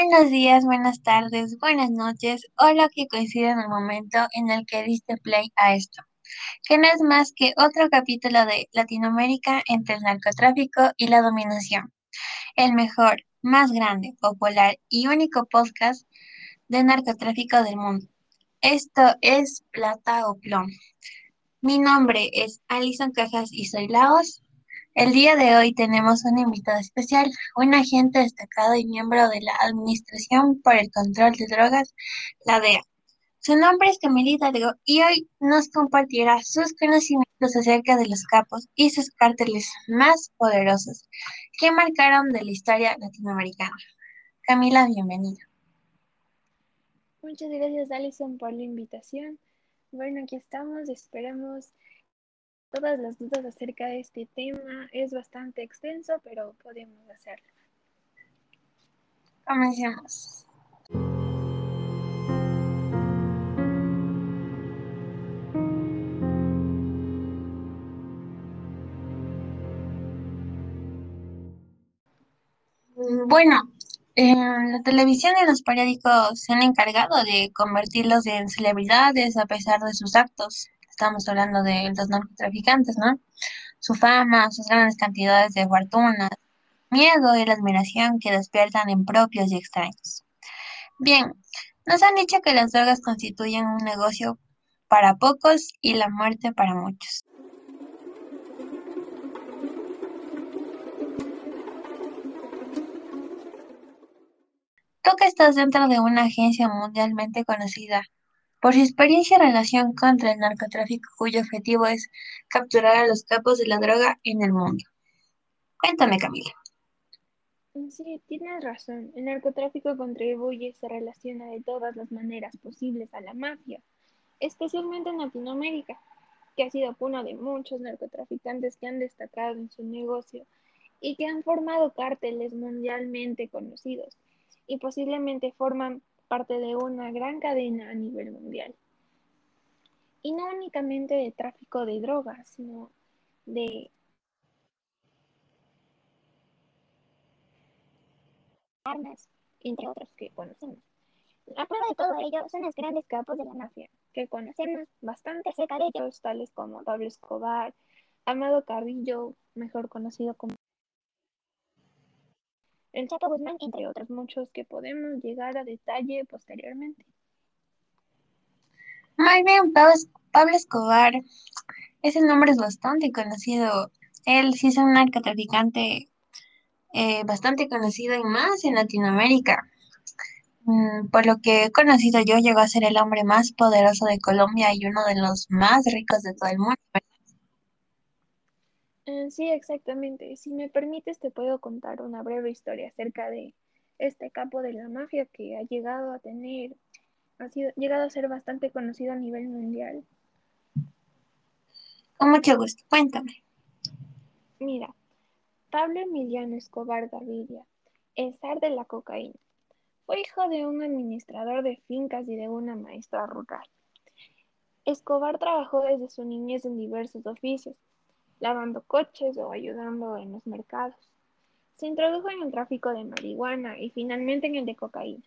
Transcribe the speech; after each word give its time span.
Buenos 0.00 0.30
días, 0.30 0.64
buenas 0.64 1.02
tardes, 1.02 1.58
buenas 1.58 1.90
noches 1.90 2.46
o 2.56 2.70
lo 2.72 2.88
que 2.88 3.08
coincide 3.08 3.50
en 3.50 3.58
el 3.58 3.68
momento 3.68 4.18
en 4.32 4.48
el 4.48 4.64
que 4.64 4.84
diste 4.84 5.16
play 5.16 5.50
a 5.56 5.74
esto, 5.74 6.02
que 6.62 6.78
no 6.78 6.84
es 6.84 7.02
más 7.02 7.32
que 7.34 7.52
otro 7.56 7.88
capítulo 7.90 8.46
de 8.46 8.68
Latinoamérica 8.72 9.60
entre 9.66 9.96
el 9.96 10.02
narcotráfico 10.02 10.92
y 10.96 11.08
la 11.08 11.20
dominación, 11.20 11.92
el 12.54 12.74
mejor, 12.74 13.24
más 13.42 13.72
grande, 13.72 14.14
popular 14.20 14.76
y 14.88 15.08
único 15.08 15.46
podcast 15.46 16.08
de 16.68 16.84
narcotráfico 16.84 17.64
del 17.64 17.76
mundo. 17.76 18.06
Esto 18.60 19.16
es 19.20 19.64
Plata 19.72 20.28
o 20.28 20.36
Plomo. 20.36 20.68
Mi 21.60 21.80
nombre 21.80 22.30
es 22.32 22.60
Alison 22.68 23.10
Cajas 23.10 23.52
y 23.52 23.64
soy 23.64 23.88
Laos. 23.88 24.44
El 24.98 25.12
día 25.12 25.36
de 25.36 25.54
hoy 25.54 25.72
tenemos 25.74 26.24
un 26.24 26.38
invitado 26.38 26.80
especial, 26.80 27.30
un 27.54 27.72
agente 27.72 28.18
destacado 28.18 28.74
y 28.74 28.84
miembro 28.84 29.28
de 29.28 29.40
la 29.40 29.52
Administración 29.60 30.60
por 30.60 30.74
el 30.74 30.90
Control 30.90 31.34
de 31.34 31.46
Drogas, 31.46 31.94
la 32.44 32.58
DEA. 32.58 32.82
Su 33.38 33.54
nombre 33.54 33.90
es 33.90 34.00
Camila 34.00 34.28
Hidalgo 34.28 34.72
y 34.84 35.02
hoy 35.02 35.30
nos 35.38 35.68
compartirá 35.68 36.42
sus 36.42 36.74
conocimientos 36.74 37.54
acerca 37.54 37.96
de 37.96 38.08
los 38.08 38.24
capos 38.24 38.66
y 38.74 38.90
sus 38.90 39.10
cárteles 39.10 39.72
más 39.86 40.32
poderosos 40.36 41.08
que 41.60 41.70
marcaron 41.70 42.30
de 42.30 42.42
la 42.42 42.50
historia 42.50 42.96
latinoamericana. 42.98 43.76
Camila, 44.40 44.88
bienvenida. 44.88 45.48
Muchas 47.22 47.50
gracias, 47.50 47.88
Alison, 47.92 48.36
por 48.36 48.52
la 48.52 48.64
invitación. 48.64 49.38
Bueno, 49.92 50.24
aquí 50.24 50.34
estamos, 50.34 50.88
esperamos 50.88 51.72
todas 52.70 52.98
las 52.98 53.18
dudas 53.18 53.44
acerca 53.44 53.86
de 53.86 54.00
este 54.00 54.28
tema. 54.34 54.88
Es 54.92 55.12
bastante 55.12 55.62
extenso, 55.62 56.14
pero 56.24 56.54
podemos 56.62 57.08
hacerlo. 57.10 57.46
Comencemos. 59.44 60.46
Bueno, 73.26 73.62
la 74.16 74.82
televisión 74.82 75.32
y 75.40 75.46
los 75.46 75.62
periódicos 75.62 76.40
se 76.40 76.52
han 76.52 76.62
encargado 76.62 77.22
de 77.24 77.50
convertirlos 77.54 78.26
en 78.26 78.48
celebridades 78.48 79.36
a 79.36 79.46
pesar 79.46 79.80
de 79.80 79.94
sus 79.94 80.16
actos. 80.16 80.68
Estamos 81.00 81.28
hablando 81.28 81.62
de 81.62 81.92
los 81.96 82.08
narcotraficantes, 82.08 82.98
¿no? 82.98 83.20
Su 83.78 83.94
fama, 83.94 84.50
sus 84.50 84.66
grandes 84.66 84.96
cantidades 84.96 85.54
de 85.54 85.64
fortuna, 85.68 86.28
miedo 86.90 87.36
y 87.36 87.44
la 87.46 87.52
admiración 87.52 88.18
que 88.18 88.32
despiertan 88.32 88.90
en 88.90 89.04
propios 89.04 89.52
y 89.52 89.58
extraños. 89.58 90.24
Bien, 90.98 91.34
nos 91.86 92.02
han 92.02 92.16
dicho 92.16 92.40
que 92.42 92.52
las 92.52 92.72
drogas 92.72 93.00
constituyen 93.00 93.64
un 93.64 93.84
negocio 93.84 94.40
para 94.88 95.14
pocos 95.14 95.68
y 95.80 95.94
la 95.94 96.08
muerte 96.08 96.52
para 96.52 96.74
muchos. 96.74 97.24
Tú 105.02 105.10
que 105.16 105.26
estás 105.28 105.54
dentro 105.54 105.86
de 105.86 106.00
una 106.00 106.24
agencia 106.24 106.66
mundialmente 106.66 107.44
conocida 107.44 108.02
por 108.60 108.74
su 108.74 108.80
experiencia 108.80 109.36
y 109.36 109.40
relación 109.40 109.94
contra 109.94 110.32
el 110.32 110.38
narcotráfico 110.38 111.08
cuyo 111.16 111.40
objetivo 111.40 111.86
es 111.86 112.10
capturar 112.48 112.96
a 112.96 113.06
los 113.06 113.24
capos 113.24 113.58
de 113.58 113.66
la 113.66 113.78
droga 113.78 114.18
en 114.24 114.42
el 114.42 114.52
mundo. 114.52 114.84
Cuéntame, 115.80 116.18
Camila. 116.18 116.50
Sí, 117.90 118.20
tienes 118.26 118.62
razón. 118.64 119.12
El 119.14 119.26
narcotráfico 119.26 119.96
contribuye 119.96 120.66
y 120.66 120.72
se 120.72 120.88
relaciona 120.88 121.46
de 121.46 121.62
todas 121.62 121.94
las 121.94 122.10
maneras 122.10 122.56
posibles 122.56 123.14
a 123.14 123.20
la 123.20 123.34
mafia, 123.34 123.80
especialmente 124.40 125.10
en 125.10 125.18
Latinoamérica, 125.18 126.00
que 126.56 126.64
ha 126.64 126.70
sido 126.70 126.96
cuna 126.96 127.22
de 127.22 127.36
muchos 127.36 127.80
narcotraficantes 127.80 128.76
que 128.76 128.88
han 128.88 128.98
destacado 128.98 129.54
en 129.54 129.70
su 129.70 129.84
negocio 129.84 130.44
y 131.00 131.14
que 131.14 131.26
han 131.26 131.44
formado 131.44 131.94
cárteles 131.94 132.52
mundialmente 132.52 133.48
conocidos 133.48 134.18
y 134.66 134.78
posiblemente 134.78 135.52
forman 135.52 136.02
parte 136.28 136.58
de 136.58 136.76
una 136.76 137.10
gran 137.10 137.40
cadena 137.40 137.90
a 137.90 137.94
nivel 137.94 138.30
mundial. 138.32 138.74
Y 140.22 140.32
no 140.32 140.46
únicamente 140.54 141.14
de 141.14 141.32
tráfico 141.32 141.86
de 141.86 142.00
drogas, 142.00 142.48
sino 142.50 142.90
de 143.46 143.90
armas, 148.84 149.28
entre 149.60 149.88
otros 149.88 150.08
que 150.16 150.30
conocemos. 150.30 150.78
La 151.46 151.66
prueba 151.66 151.86
de 151.88 151.94
todo 151.94 152.14
ello 152.20 152.48
son 152.48 152.62
los 152.62 152.74
grandes 152.74 153.06
capos 153.06 153.38
de 153.38 153.44
la 153.44 153.54
mafia, 153.54 153.88
que 154.12 154.28
conocemos 154.28 154.86
bastante 155.00 155.52
cerca 155.52 155.78
de 155.78 155.90
ellos, 155.94 156.20
tales 156.20 156.50
como 156.52 156.82
Pablo 156.84 157.06
Escobar, 157.06 157.74
Amado 158.26 158.64
Carrillo, 158.64 159.34
mejor 159.54 159.88
conocido 159.88 160.34
como 160.34 160.54
el 162.92 163.08
Chapo 163.08 163.28
Guzmán, 163.28 163.56
entre 163.60 163.86
otros 163.86 164.10
muchos 164.10 164.48
que 164.50 164.64
podemos 164.64 165.22
llegar 165.22 165.56
a 165.56 165.64
detalle 165.64 166.24
posteriormente. 166.24 167.04
Muy 169.16 169.42
bien, 169.44 169.72
Pablo 169.72 170.54
Escobar. 170.54 171.12
Ese 172.02 172.20
nombre 172.20 172.52
es 172.52 172.58
bastante 172.58 173.10
conocido. 173.10 173.90
Él 174.24 174.54
sí 174.54 174.68
es 174.68 174.76
un 174.76 174.92
narcotraficante 174.92 176.08
eh, 176.92 177.24
bastante 177.24 177.68
conocido 177.68 178.14
y 178.14 178.24
más 178.24 178.64
en 178.64 178.74
Latinoamérica. 178.74 179.68
Mm, 180.64 181.08
por 181.08 181.26
lo 181.26 181.38
que 181.40 181.64
he 181.64 181.72
conocido 181.72 182.20
yo, 182.20 182.38
llegó 182.38 182.60
a 182.60 182.68
ser 182.68 182.84
el 182.84 182.96
hombre 182.98 183.24
más 183.24 183.52
poderoso 183.52 184.06
de 184.06 184.18
Colombia 184.20 184.68
y 184.74 184.86
uno 184.86 185.04
de 185.06 185.16
los 185.16 185.46
más 185.48 185.84
ricos 185.86 186.22
de 186.22 186.34
todo 186.34 186.50
el 186.50 186.58
mundo. 186.58 186.76
Eh, 189.10 189.30
sí, 189.30 189.48
exactamente. 189.48 190.36
Si 190.36 190.50
me 190.50 190.68
permites, 190.68 191.18
te 191.18 191.30
puedo 191.30 191.60
contar 191.60 192.02
una 192.02 192.22
breve 192.22 192.50
historia 192.50 192.88
acerca 192.88 193.30
de 193.30 193.54
este 193.98 194.30
capo 194.30 194.60
de 194.60 194.74
la 194.74 194.86
mafia 194.90 195.24
que 195.24 195.56
ha 195.56 195.62
llegado 195.62 196.12
a 196.12 196.18
tener, 196.18 196.76
ha 197.38 197.48
sido, 197.48 197.70
llegado 197.76 198.04
a 198.04 198.10
ser 198.10 198.28
bastante 198.28 198.70
conocido 198.70 199.14
a 199.14 199.16
nivel 199.16 199.48
mundial. 199.48 200.04
Con 202.18 202.32
mucho 202.32 202.54
gusto, 202.58 202.84
cuéntame. 202.90 203.32
Mira, 204.60 204.94
Pablo 205.70 206.00
Emiliano 206.00 206.56
Escobar 206.56 207.08
Gaviria, 207.08 207.64
el 208.14 208.36
zar 208.36 208.60
de 208.60 208.68
la 208.68 208.84
cocaína, 208.84 209.40
fue 210.04 210.20
hijo 210.20 210.46
de 210.50 210.66
un 210.66 210.82
administrador 210.82 211.62
de 211.62 211.80
fincas 211.88 212.28
y 212.28 212.36
de 212.36 212.50
una 212.50 212.76
maestra 212.76 213.24
rural. 213.24 213.66
Escobar 214.84 215.38
trabajó 215.38 215.80
desde 215.80 216.10
su 216.10 216.24
niñez 216.24 216.66
en 216.66 216.78
diversos 216.78 217.24
oficios, 217.24 217.74
lavando 218.40 218.82
coches 218.82 219.36
o 219.38 219.52
ayudando 219.52 220.16
en 220.16 220.32
los 220.32 220.46
mercados. 220.46 220.96
Se 221.76 221.86
introdujo 221.86 222.30
en 222.30 222.42
el 222.42 222.50
tráfico 222.50 222.90
de 222.90 223.04
marihuana 223.04 223.78
y 223.78 223.90
finalmente 223.90 224.46
en 224.46 224.56
el 224.56 224.66
de 224.66 224.76
cocaína. 224.76 225.22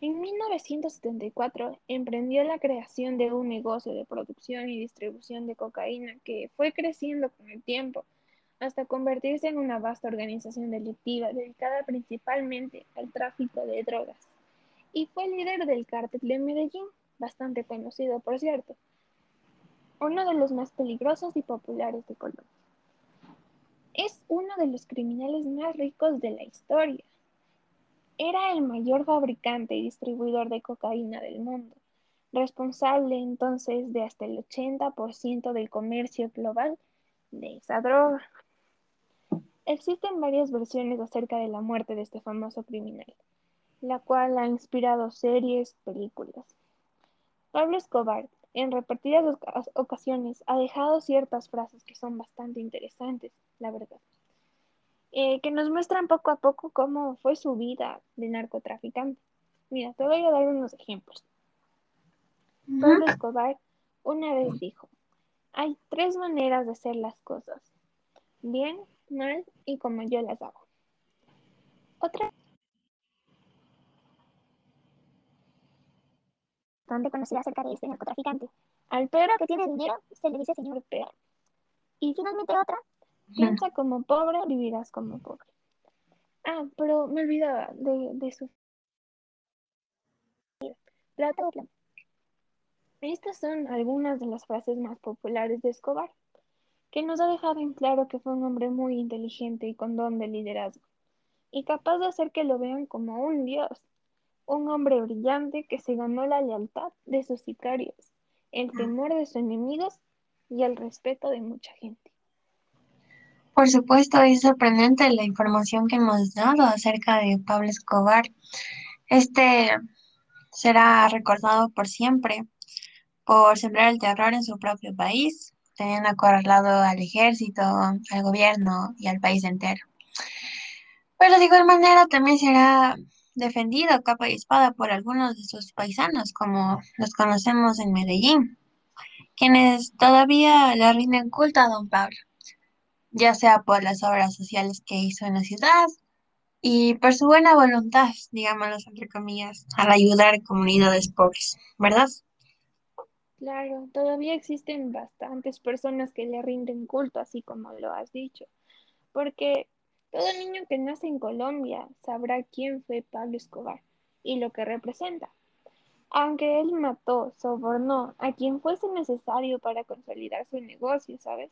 En 0.00 0.20
1974 0.20 1.80
emprendió 1.88 2.44
la 2.44 2.58
creación 2.58 3.18
de 3.18 3.32
un 3.32 3.48
negocio 3.48 3.92
de 3.92 4.04
producción 4.04 4.68
y 4.68 4.78
distribución 4.78 5.46
de 5.46 5.56
cocaína 5.56 6.16
que 6.22 6.50
fue 6.54 6.72
creciendo 6.72 7.30
con 7.30 7.50
el 7.50 7.62
tiempo 7.62 8.04
hasta 8.60 8.86
convertirse 8.86 9.48
en 9.48 9.58
una 9.58 9.78
vasta 9.78 10.08
organización 10.08 10.70
delictiva 10.70 11.32
dedicada 11.32 11.82
principalmente 11.84 12.86
al 12.94 13.12
tráfico 13.12 13.66
de 13.66 13.82
drogas. 13.82 14.16
Y 14.92 15.06
fue 15.06 15.28
líder 15.28 15.66
del 15.66 15.84
cártel 15.86 16.20
de 16.22 16.38
Medellín, 16.38 16.86
bastante 17.18 17.64
conocido 17.64 18.20
por 18.20 18.38
cierto, 18.38 18.76
uno 20.00 20.26
de 20.26 20.34
los 20.34 20.52
más 20.52 20.70
peligrosos 20.72 21.36
y 21.36 21.42
populares 21.42 22.06
de 22.06 22.14
Colombia. 22.14 22.44
Es 23.94 24.20
uno 24.28 24.54
de 24.58 24.66
los 24.66 24.86
criminales 24.86 25.46
más 25.46 25.74
ricos 25.76 26.20
de 26.20 26.30
la 26.30 26.42
historia. 26.42 27.04
Era 28.18 28.52
el 28.52 28.62
mayor 28.62 29.04
fabricante 29.04 29.74
y 29.74 29.82
distribuidor 29.82 30.48
de 30.48 30.62
cocaína 30.62 31.20
del 31.20 31.40
mundo, 31.40 31.74
responsable 32.32 33.18
entonces 33.18 33.92
de 33.92 34.02
hasta 34.02 34.26
el 34.26 34.38
80% 34.38 35.52
del 35.52 35.70
comercio 35.70 36.30
global 36.34 36.78
de 37.30 37.56
esa 37.56 37.80
droga. 37.80 38.22
Existen 39.66 40.20
varias 40.20 40.52
versiones 40.52 41.00
acerca 41.00 41.38
de 41.38 41.48
la 41.48 41.60
muerte 41.60 41.96
de 41.96 42.02
este 42.02 42.20
famoso 42.20 42.62
criminal, 42.62 43.12
la 43.80 43.98
cual 43.98 44.38
ha 44.38 44.46
inspirado 44.46 45.10
series, 45.10 45.74
películas. 45.84 46.46
Pablo 47.50 47.76
Escobar, 47.76 48.28
en 48.54 48.70
repetidas 48.70 49.36
ocasiones, 49.74 50.44
ha 50.46 50.56
dejado 50.56 51.00
ciertas 51.00 51.50
frases 51.50 51.82
que 51.82 51.96
son 51.96 52.16
bastante 52.16 52.60
interesantes, 52.60 53.32
la 53.58 53.72
verdad, 53.72 53.98
eh, 55.10 55.40
que 55.40 55.50
nos 55.50 55.68
muestran 55.68 56.06
poco 56.06 56.30
a 56.30 56.36
poco 56.36 56.70
cómo 56.70 57.16
fue 57.16 57.34
su 57.34 57.56
vida 57.56 58.00
de 58.14 58.28
narcotraficante. 58.28 59.20
Mira, 59.70 59.92
te 59.94 60.04
voy 60.04 60.24
a 60.24 60.30
dar 60.30 60.46
unos 60.46 60.74
ejemplos. 60.74 61.24
Pablo 62.80 63.04
Escobar 63.06 63.58
una 64.04 64.32
vez 64.32 64.60
dijo, 64.60 64.88
hay 65.52 65.76
tres 65.88 66.16
maneras 66.16 66.66
de 66.66 66.72
hacer 66.72 66.94
las 66.94 67.16
cosas, 67.24 67.60
bien, 68.42 68.78
mal 69.10 69.44
y 69.64 69.78
como 69.78 70.02
yo 70.02 70.22
las 70.22 70.40
hago. 70.42 70.66
Otra 71.98 72.32
donde 76.86 77.10
conocí 77.10 77.36
acerca 77.36 77.62
de 77.62 77.72
este 77.72 77.88
narcotraficante. 77.88 78.48
Al 78.90 79.08
perro 79.08 79.34
que 79.38 79.46
tiene 79.46 79.66
dinero 79.66 79.94
se 80.10 80.30
le 80.30 80.38
dice 80.38 80.54
señor 80.54 80.82
perro. 80.82 81.12
Y 82.00 82.14
finalmente 82.14 82.56
otra, 82.56 82.78
piensa 83.34 83.70
como 83.70 84.02
pobre, 84.02 84.38
vivirás 84.46 84.90
como 84.90 85.18
pobre. 85.18 85.46
Ah, 86.44 86.64
pero 86.76 87.08
me 87.08 87.22
olvidaba 87.22 87.70
de, 87.74 88.10
de 88.14 88.32
su... 88.32 88.48
Plata 91.16 91.42
o. 91.46 91.50
Estas 93.00 93.38
son 93.38 93.66
algunas 93.68 94.20
de 94.20 94.26
las 94.26 94.44
frases 94.46 94.76
más 94.78 94.98
populares 94.98 95.60
de 95.62 95.70
Escobar, 95.70 96.10
que 96.96 97.02
nos 97.02 97.20
ha 97.20 97.26
dejado 97.26 97.60
en 97.60 97.74
claro 97.74 98.08
que 98.08 98.18
fue 98.18 98.32
un 98.32 98.42
hombre 98.42 98.70
muy 98.70 98.98
inteligente 98.98 99.68
y 99.68 99.74
con 99.74 99.96
don 99.96 100.18
de 100.18 100.28
liderazgo, 100.28 100.80
y 101.50 101.64
capaz 101.64 101.98
de 101.98 102.06
hacer 102.06 102.30
que 102.32 102.42
lo 102.42 102.58
vean 102.58 102.86
como 102.86 103.22
un 103.22 103.44
dios, 103.44 103.68
un 104.46 104.70
hombre 104.70 105.02
brillante 105.02 105.64
que 105.64 105.78
se 105.78 105.94
ganó 105.94 106.26
la 106.26 106.40
lealtad 106.40 106.94
de 107.04 107.22
sus 107.22 107.42
sicarios, 107.42 107.94
el 108.50 108.72
temor 108.72 109.14
de 109.14 109.26
sus 109.26 109.36
enemigos 109.36 110.00
y 110.48 110.62
el 110.62 110.74
respeto 110.74 111.28
de 111.28 111.42
mucha 111.42 111.70
gente. 111.74 112.10
Por 113.52 113.68
supuesto, 113.68 114.22
es 114.22 114.40
sorprendente 114.40 115.10
la 115.10 115.24
información 115.24 115.88
que 115.88 115.96
hemos 115.96 116.32
dado 116.32 116.62
acerca 116.62 117.18
de 117.18 117.38
Pablo 117.46 117.68
Escobar. 117.68 118.24
Este 119.08 119.68
será 120.50 121.06
recordado 121.08 121.68
por 121.68 121.88
siempre 121.88 122.46
por 123.26 123.58
sembrar 123.58 123.90
el 123.90 123.98
terror 123.98 124.32
en 124.32 124.44
su 124.44 124.58
propio 124.58 124.96
país, 124.96 125.52
teniendo 125.76 126.08
acorralado 126.08 126.82
al 126.82 126.98
ejército, 126.98 127.62
al 127.62 128.22
gobierno 128.22 128.94
y 128.98 129.08
al 129.08 129.20
país 129.20 129.44
entero. 129.44 129.84
Pero 131.18 131.38
de 131.38 131.44
igual 131.44 131.64
manera 131.64 132.06
también 132.06 132.38
será 132.38 132.96
defendido 133.34 134.02
capa 134.02 134.28
y 134.28 134.34
espada 134.34 134.72
por 134.72 134.90
algunos 134.90 135.36
de 135.36 135.44
sus 135.44 135.72
paisanos, 135.72 136.32
como 136.32 136.80
los 136.96 137.12
conocemos 137.12 137.78
en 137.78 137.92
Medellín, 137.92 138.58
quienes 139.36 139.94
todavía 139.96 140.74
le 140.74 140.92
rinden 140.92 141.30
culto 141.30 141.60
a 141.60 141.68
don 141.68 141.88
Pablo, 141.88 142.16
ya 143.10 143.34
sea 143.34 143.62
por 143.62 143.82
las 143.82 144.02
obras 144.02 144.34
sociales 144.34 144.82
que 144.84 144.96
hizo 144.96 145.26
en 145.26 145.34
la 145.34 145.40
ciudad 145.40 145.86
y 146.60 146.94
por 146.94 147.14
su 147.14 147.26
buena 147.26 147.54
voluntad, 147.54 148.08
digámoslo 148.32 148.76
entre 148.86 149.08
comillas, 149.08 149.66
al 149.76 149.92
ayudar 149.92 150.34
a 150.34 150.42
comunidades 150.42 151.12
pobres, 151.12 151.56
¿verdad? 151.78 152.08
Claro, 153.38 153.88
todavía 153.92 154.34
existen 154.34 154.92
bastantes 154.92 155.60
personas 155.60 156.10
que 156.10 156.24
le 156.26 156.40
rinden 156.40 156.86
culto, 156.86 157.20
así 157.20 157.42
como 157.42 157.72
lo 157.72 157.92
has 157.92 158.10
dicho, 158.10 158.46
porque 159.12 159.68
todo 160.10 160.26
niño 160.38 160.62
que 160.68 160.78
nace 160.78 161.06
en 161.06 161.18
Colombia 161.18 161.86
sabrá 162.02 162.42
quién 162.44 162.82
fue 162.84 163.02
Pablo 163.02 163.36
Escobar 163.36 163.82
y 164.22 164.38
lo 164.38 164.50
que 164.50 164.64
representa. 164.64 165.30
Aunque 166.08 166.60
él 166.60 166.72
mató, 166.72 167.32
sobornó 167.36 168.14
a 168.18 168.32
quien 168.32 168.62
fuese 168.62 168.88
necesario 168.88 169.58
para 169.58 169.84
consolidar 169.84 170.46
su 170.46 170.58
negocio, 170.60 171.18
¿sabes? 171.18 171.50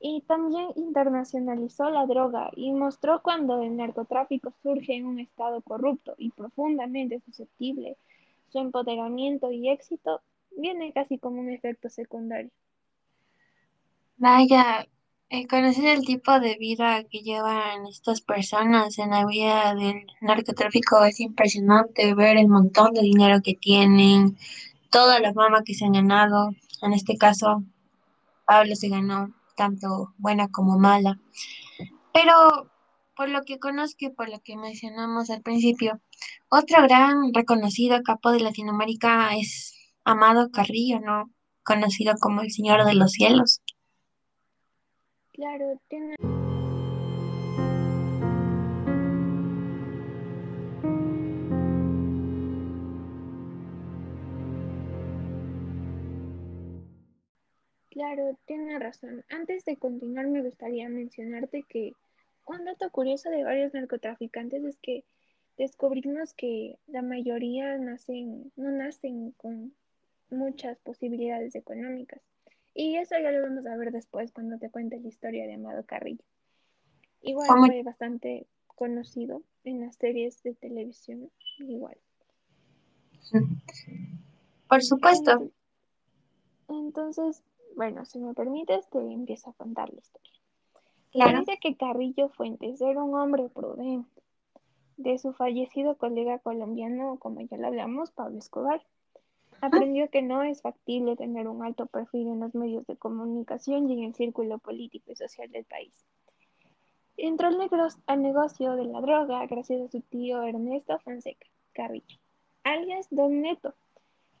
Y 0.00 0.22
también 0.22 0.70
internacionalizó 0.74 1.90
la 1.90 2.06
droga 2.06 2.50
y 2.56 2.72
mostró 2.72 3.22
cuando 3.22 3.62
el 3.62 3.76
narcotráfico 3.76 4.52
surge 4.62 4.96
en 4.96 5.06
un 5.06 5.20
estado 5.20 5.60
corrupto 5.62 6.14
y 6.18 6.30
profundamente 6.30 7.20
susceptible, 7.20 7.96
su 8.48 8.58
empoderamiento 8.58 9.52
y 9.52 9.68
éxito 9.68 10.22
viene 10.58 10.92
casi 10.92 11.18
como 11.18 11.40
un 11.40 11.50
efecto 11.50 11.88
secundario. 11.88 12.50
Vaya, 14.16 14.86
conocer 15.48 15.84
el 15.86 16.04
tipo 16.04 16.40
de 16.40 16.56
vida 16.56 17.04
que 17.04 17.20
llevan 17.20 17.86
estas 17.86 18.20
personas 18.20 18.98
en 18.98 19.10
la 19.10 19.24
vida 19.26 19.74
del 19.74 20.06
narcotráfico 20.20 21.04
es 21.04 21.20
impresionante, 21.20 22.14
ver 22.14 22.36
el 22.36 22.48
montón 22.48 22.92
de 22.94 23.02
dinero 23.02 23.40
que 23.42 23.54
tienen, 23.54 24.36
toda 24.90 25.20
la 25.20 25.32
fama 25.32 25.62
que 25.64 25.74
se 25.74 25.84
han 25.84 25.92
ganado. 25.92 26.50
En 26.82 26.92
este 26.92 27.16
caso, 27.16 27.62
Pablo 28.44 28.74
se 28.74 28.88
ganó 28.88 29.34
tanto 29.56 30.14
buena 30.18 30.48
como 30.48 30.78
mala. 30.78 31.18
Pero 32.12 32.70
por 33.14 33.28
lo 33.28 33.44
que 33.44 33.58
conozco 33.58 34.12
por 34.14 34.28
lo 34.28 34.40
que 34.40 34.56
mencionamos 34.56 35.28
al 35.30 35.42
principio, 35.42 36.00
otro 36.48 36.82
gran 36.82 37.34
reconocido 37.34 38.02
capo 38.02 38.30
de 38.30 38.40
Latinoamérica 38.40 39.36
es 39.36 39.77
Amado 40.10 40.50
Carrillo, 40.50 41.00
¿no? 41.00 41.30
Conocido 41.62 42.14
como 42.18 42.40
el 42.40 42.50
Señor 42.50 42.86
de 42.86 42.94
los 42.94 43.12
Cielos. 43.12 43.60
Claro, 45.34 45.78
tiene... 45.88 46.14
Claro, 57.90 58.38
tiene 58.46 58.78
razón. 58.78 59.26
Antes 59.28 59.66
de 59.66 59.76
continuar, 59.76 60.26
me 60.28 60.40
gustaría 60.40 60.88
mencionarte 60.88 61.64
que 61.68 61.92
un 62.46 62.64
dato 62.64 62.88
curioso 62.90 63.28
de 63.28 63.44
varios 63.44 63.74
narcotraficantes 63.74 64.64
es 64.64 64.78
que 64.78 65.04
descubrimos 65.58 66.32
que 66.32 66.78
la 66.86 67.02
mayoría 67.02 67.76
nacen, 67.76 68.50
no 68.56 68.70
nacen 68.70 69.32
con 69.32 69.74
muchas 70.30 70.78
posibilidades 70.78 71.54
económicas. 71.54 72.20
Y 72.74 72.96
eso 72.96 73.16
ya 73.20 73.32
lo 73.32 73.42
vamos 73.42 73.66
a 73.66 73.76
ver 73.76 73.90
después 73.90 74.32
cuando 74.32 74.58
te 74.58 74.70
cuente 74.70 75.00
la 75.00 75.08
historia 75.08 75.46
de 75.46 75.54
Amado 75.54 75.84
Carrillo. 75.84 76.24
Igual 77.22 77.48
fue 77.66 77.82
bastante 77.82 78.46
conocido 78.66 79.42
en 79.64 79.80
las 79.80 79.96
series 79.96 80.42
de 80.42 80.54
televisión, 80.54 81.30
igual. 81.58 81.96
Por 84.68 84.82
supuesto. 84.82 85.50
Entonces, 86.68 87.42
bueno, 87.74 88.04
si 88.04 88.18
me 88.18 88.34
permites, 88.34 88.88
te 88.90 88.98
empiezo 88.98 89.50
a 89.50 89.54
contar 89.54 89.92
la 89.92 89.98
historia. 89.98 90.32
Claro. 91.10 91.40
dice 91.40 91.58
que 91.60 91.76
Carrillo 91.76 92.28
Fuentes 92.28 92.80
era 92.80 93.02
un 93.02 93.14
hombre 93.18 93.48
prudente. 93.48 94.22
De 94.96 95.18
su 95.18 95.32
fallecido 95.32 95.96
colega 95.96 96.38
colombiano, 96.38 97.18
como 97.18 97.40
ya 97.40 97.56
lo 97.56 97.68
hablamos, 97.68 98.10
Pablo 98.10 98.38
Escobar, 98.38 98.84
aprendió 99.60 100.08
que 100.10 100.22
no 100.22 100.42
es 100.42 100.62
factible 100.62 101.16
tener 101.16 101.48
un 101.48 101.64
alto 101.64 101.86
perfil 101.86 102.28
en 102.28 102.40
los 102.40 102.54
medios 102.54 102.86
de 102.86 102.96
comunicación 102.96 103.88
y 103.88 103.94
en 103.94 104.04
el 104.04 104.14
círculo 104.14 104.58
político 104.58 105.12
y 105.12 105.16
social 105.16 105.50
del 105.50 105.64
país. 105.64 105.92
Entró 107.16 107.48
al 107.48 108.22
negocio 108.22 108.76
de 108.76 108.84
la 108.84 109.00
droga 109.00 109.44
gracias 109.46 109.80
a 109.82 109.90
su 109.90 110.00
tío 110.02 110.42
Ernesto 110.42 110.98
Fonseca 111.00 111.46
Carrillo, 111.72 112.18
alias 112.62 113.08
Don 113.10 113.42
Neto, 113.42 113.74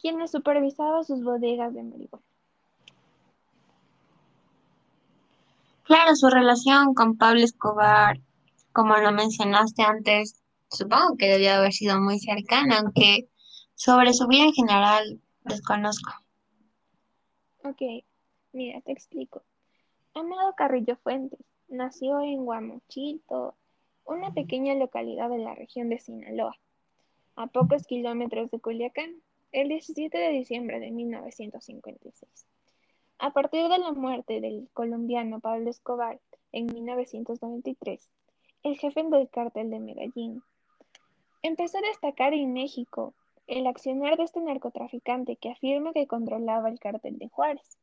quien 0.00 0.18
le 0.18 0.28
supervisaba 0.28 1.02
sus 1.02 1.22
bodegas 1.22 1.74
de 1.74 1.82
marihuana. 1.82 2.24
Claro, 5.82 6.14
su 6.14 6.28
relación 6.28 6.94
con 6.94 7.16
Pablo 7.16 7.42
Escobar, 7.42 8.20
como 8.72 8.96
lo 8.98 9.10
mencionaste 9.10 9.82
antes, 9.82 10.42
supongo 10.70 11.16
que 11.16 11.26
debió 11.26 11.54
haber 11.54 11.72
sido 11.72 11.98
muy 11.98 12.18
cercana, 12.20 12.78
aunque 12.78 13.28
sobre 13.78 14.12
su 14.12 14.26
vida 14.26 14.42
en 14.42 14.52
general 14.52 15.20
desconozco. 15.44 16.10
Ok, 17.62 17.80
mira, 18.52 18.80
te 18.80 18.90
explico. 18.90 19.42
Amado 20.14 20.52
Carrillo 20.56 20.96
Fuentes 20.96 21.38
nació 21.68 22.20
en 22.20 22.44
Guamochito, 22.44 23.54
una 24.04 24.34
pequeña 24.34 24.74
localidad 24.74 25.30
de 25.30 25.38
la 25.38 25.54
región 25.54 25.90
de 25.90 26.00
Sinaloa, 26.00 26.58
a 27.36 27.46
pocos 27.46 27.86
kilómetros 27.86 28.50
de 28.50 28.58
Culiacán, 28.58 29.22
el 29.52 29.68
17 29.68 30.18
de 30.18 30.30
diciembre 30.30 30.80
de 30.80 30.90
1956. 30.90 32.46
A 33.20 33.32
partir 33.32 33.68
de 33.68 33.78
la 33.78 33.92
muerte 33.92 34.40
del 34.40 34.68
colombiano 34.74 35.38
Pablo 35.38 35.70
Escobar 35.70 36.18
en 36.50 36.66
1993, 36.66 38.08
el 38.64 38.76
jefe 38.76 39.04
del 39.04 39.28
cártel 39.28 39.70
de 39.70 39.78
Medellín 39.78 40.42
empezó 41.42 41.78
a 41.78 41.82
destacar 41.82 42.34
en 42.34 42.52
México 42.52 43.14
el 43.48 43.66
accionar 43.66 44.16
de 44.16 44.22
este 44.22 44.40
narcotraficante 44.40 45.36
que 45.36 45.50
afirma 45.50 45.92
que 45.92 46.06
controlaba 46.06 46.68
el 46.68 46.78
cártel 46.78 47.18
de 47.18 47.28
Juárez. 47.28 47.78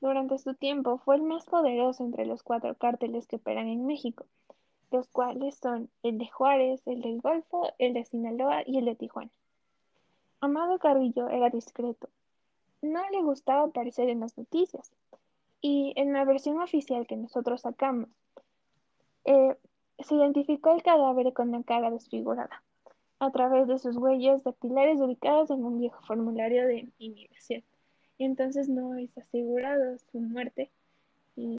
Durante 0.00 0.38
su 0.38 0.54
tiempo 0.54 0.98
fue 0.98 1.16
el 1.16 1.22
más 1.22 1.44
poderoso 1.44 2.04
entre 2.04 2.24
los 2.24 2.42
cuatro 2.42 2.74
cárteles 2.74 3.26
que 3.26 3.36
operan 3.36 3.68
en 3.68 3.84
México, 3.84 4.24
los 4.90 5.08
cuales 5.08 5.56
son 5.56 5.90
el 6.02 6.18
de 6.18 6.28
Juárez, 6.28 6.80
el 6.86 7.02
del 7.02 7.20
Golfo, 7.20 7.68
el 7.78 7.92
de 7.92 8.04
Sinaloa 8.04 8.62
y 8.64 8.78
el 8.78 8.86
de 8.86 8.94
Tijuana. 8.94 9.30
Amado 10.40 10.78
Carrillo 10.78 11.28
era 11.28 11.50
discreto, 11.50 12.08
no 12.82 13.08
le 13.10 13.22
gustaba 13.22 13.62
aparecer 13.62 14.08
en 14.08 14.20
las 14.20 14.36
noticias. 14.36 14.92
Y 15.60 15.92
en 15.96 16.12
la 16.12 16.24
versión 16.24 16.60
oficial 16.60 17.06
que 17.06 17.16
nosotros 17.16 17.60
sacamos, 17.60 18.08
eh, 19.24 19.56
se 20.00 20.14
identificó 20.16 20.72
el 20.72 20.82
cadáver 20.82 21.32
con 21.32 21.52
la 21.52 21.62
cara 21.62 21.92
desfigurada. 21.92 22.64
A 23.22 23.30
través 23.30 23.68
de 23.68 23.78
sus 23.78 23.96
huellas 23.96 24.42
dactilares 24.42 25.00
ubicadas 25.00 25.48
en 25.50 25.64
un 25.64 25.78
viejo 25.78 26.02
formulario 26.02 26.66
de 26.66 26.88
inmigración. 26.98 27.62
Y 28.18 28.24
entonces 28.24 28.68
no 28.68 28.96
es 28.96 29.16
asegurado 29.16 29.96
su 30.10 30.18
muerte. 30.18 30.72
Y... 31.36 31.56